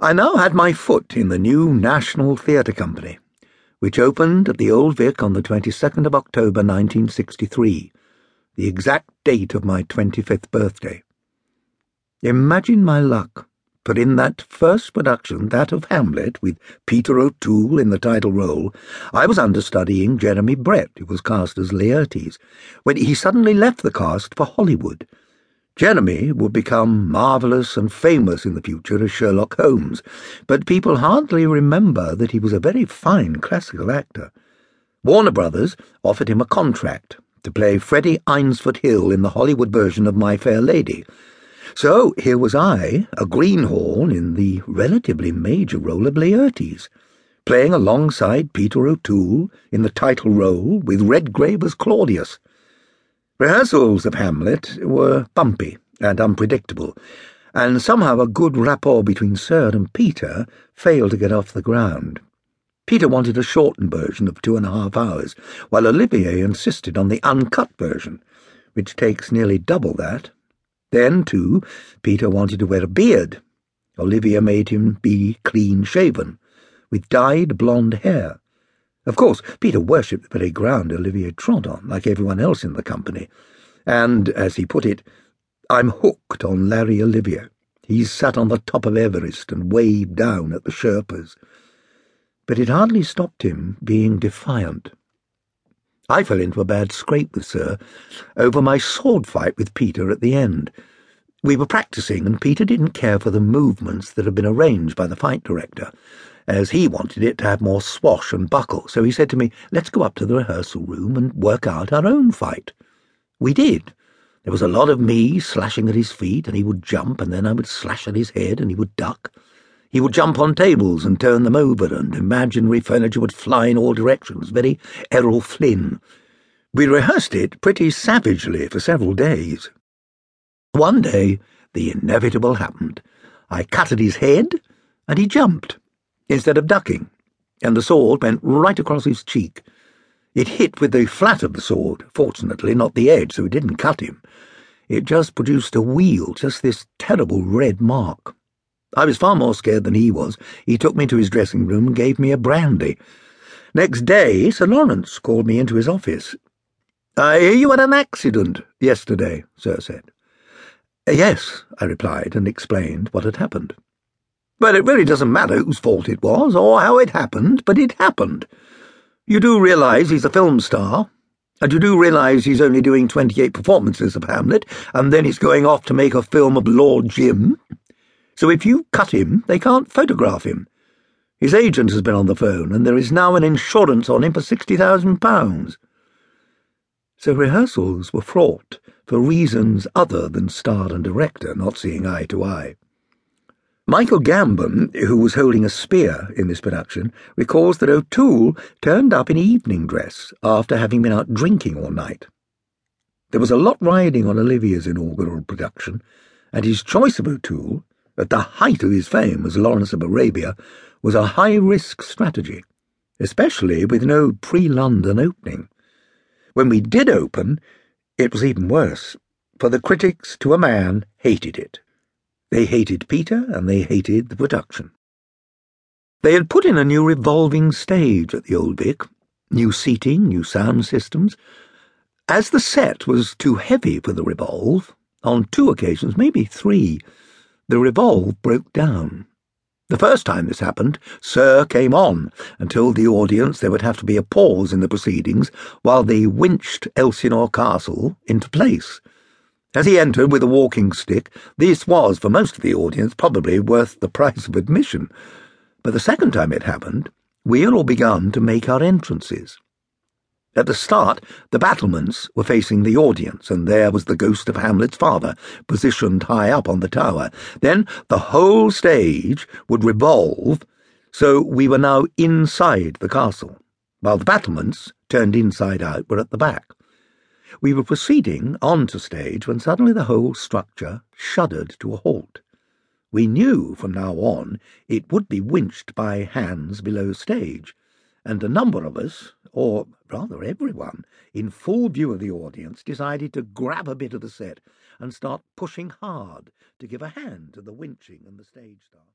[0.00, 3.18] I now had my foot in the new National Theatre Company,
[3.80, 7.90] which opened at the Old Vic on the 22nd of October 1963,
[8.54, 11.02] the exact date of my 25th birthday.
[12.22, 13.48] Imagine my luck,
[13.84, 18.72] for in that first production, that of Hamlet, with Peter O'Toole in the title role,
[19.12, 22.38] I was understudying Jeremy Brett, who was cast as Laertes,
[22.84, 25.08] when he suddenly left the cast for Hollywood
[25.78, 30.02] Jeremy would become marvellous and famous in the future as Sherlock Holmes,
[30.48, 34.32] but people hardly remember that he was a very fine classical actor.
[35.04, 40.08] Warner Brothers offered him a contract to play Freddie Eynsford Hill in the Hollywood version
[40.08, 41.04] of My Fair Lady.
[41.76, 46.88] So here was I, a greenhorn, in the relatively major role of Laertes,
[47.44, 52.40] playing alongside Peter O'Toole in the title role with Redgrave as Claudius.
[53.40, 56.96] Rehearsals of Hamlet were bumpy and unpredictable,
[57.54, 62.18] and somehow a good rapport between Sir and Peter failed to get off the ground.
[62.84, 65.36] Peter wanted a shortened version of two and a half hours,
[65.68, 68.20] while Olivier insisted on the uncut version,
[68.72, 70.30] which takes nearly double that.
[70.90, 71.62] Then, too,
[72.02, 73.40] Peter wanted to wear a beard.
[74.00, 76.40] Olivier made him be clean-shaven,
[76.90, 78.40] with dyed blonde hair.
[79.08, 82.82] Of course, Peter worshipped the very ground Olivier trod on, like everyone else in the
[82.82, 83.26] company,
[83.86, 85.02] and, as he put it,
[85.70, 87.46] I'm hooked on Larry Olivier.
[87.82, 91.36] He's sat on the top of Everest and waved down at the Sherpas.
[92.44, 94.90] But it hardly stopped him being defiant.
[96.10, 97.78] I fell into a bad scrape with Sir
[98.36, 100.70] over my sword fight with Peter at the end.
[101.44, 105.06] We were practicing, and Peter didn't care for the movements that had been arranged by
[105.06, 105.92] the fight director,
[106.48, 109.52] as he wanted it to have more swash and buckle, so he said to me,
[109.70, 112.72] Let's go up to the rehearsal room and work out our own fight.
[113.38, 113.94] We did.
[114.42, 117.32] There was a lot of me slashing at his feet, and he would jump, and
[117.32, 119.32] then I would slash at his head, and he would duck.
[119.90, 123.78] He would jump on tables and turn them over, and imaginary furniture would fly in
[123.78, 124.80] all directions, very
[125.12, 126.00] Errol Flynn.
[126.74, 129.70] We rehearsed it pretty savagely for several days.
[130.72, 131.40] One day,
[131.72, 133.02] the inevitable happened.
[133.50, 134.60] I cut at his head,
[135.06, 135.78] and he jumped
[136.28, 137.08] instead of ducking,
[137.62, 139.62] and the sword went right across his cheek.
[140.34, 143.76] It hit with the flat of the sword, fortunately not the edge, so it didn't
[143.76, 144.22] cut him.
[144.88, 148.34] It just produced a wheal, just this terrible red mark.
[148.96, 150.36] I was far more scared than he was.
[150.64, 152.98] He took me to his dressing room and gave me a brandy.
[153.74, 156.36] Next day, Sir Laurence called me into his office.
[157.16, 160.10] I hear you had an accident yesterday, Sir said.
[161.10, 163.74] Yes, I replied, and explained what had happened.
[164.60, 167.92] Well, it really doesn't matter whose fault it was or how it happened, but it
[167.92, 168.46] happened.
[169.26, 171.10] You do realise he's a film star,
[171.60, 174.64] and you do realise he's only doing 28 performances of Hamlet,
[174.94, 177.60] and then he's going off to make a film of Lord Jim.
[178.36, 180.66] So if you cut him, they can't photograph him.
[181.40, 184.32] His agent has been on the phone, and there is now an insurance on him
[184.32, 185.76] for £60,000.
[187.28, 192.42] So rehearsals were fraught for reasons other than star and director not seeing eye to
[192.42, 192.76] eye.
[193.86, 199.28] Michael Gambon, who was holding a spear in this production, recalls that O'Toole turned up
[199.28, 202.28] in evening dress after having been out drinking all night.
[203.30, 206.02] There was a lot riding on Olivier's inaugural production,
[206.50, 207.84] and his choice of O'Toole,
[208.16, 210.56] at the height of his fame as Lawrence of Arabia,
[211.02, 212.64] was a high-risk strategy,
[213.20, 215.68] especially with no pre-London opening.
[216.58, 217.60] When we did open,
[218.16, 219.16] it was even worse,
[219.60, 221.78] for the critics, to a man, hated it.
[222.50, 224.90] They hated Peter and they hated the production.
[226.22, 229.04] They had put in a new revolving stage at the Old Vic,
[229.52, 231.36] new seating, new sound systems.
[232.28, 236.98] As the set was too heavy for the revolve, on two occasions, maybe three,
[237.68, 239.27] the revolve broke down.
[239.90, 243.96] The first time this happened, Sir came on and told the audience there would have
[243.98, 245.50] to be a pause in the proceedings
[245.80, 249.00] while they winched Elsinore Castle into place.
[249.74, 253.60] As he entered with a walking stick, this was, for most of the audience, probably
[253.60, 255.10] worth the price of admission.
[255.82, 257.08] But the second time it happened,
[257.46, 259.58] we had all begun to make our entrances.
[260.58, 264.56] At the start, the battlements were facing the audience, and there was the ghost of
[264.56, 265.36] Hamlet's father,
[265.68, 267.30] positioned high up on the tower.
[267.60, 270.66] Then the whole stage would revolve,
[271.12, 273.56] so we were now inside the castle,
[274.00, 276.64] while the battlements, turned inside out, were at the back.
[277.60, 282.40] We were proceeding on to stage when suddenly the whole structure shuddered to a halt.
[283.12, 284.58] We knew from now on
[284.88, 287.76] it would be winched by hands below stage,
[288.24, 293.32] and a number of us, or rather everyone, in full view of the audience, decided
[293.32, 294.60] to grab a bit of the set
[295.00, 299.06] and start pushing hard to give a hand to the winching and the stage start.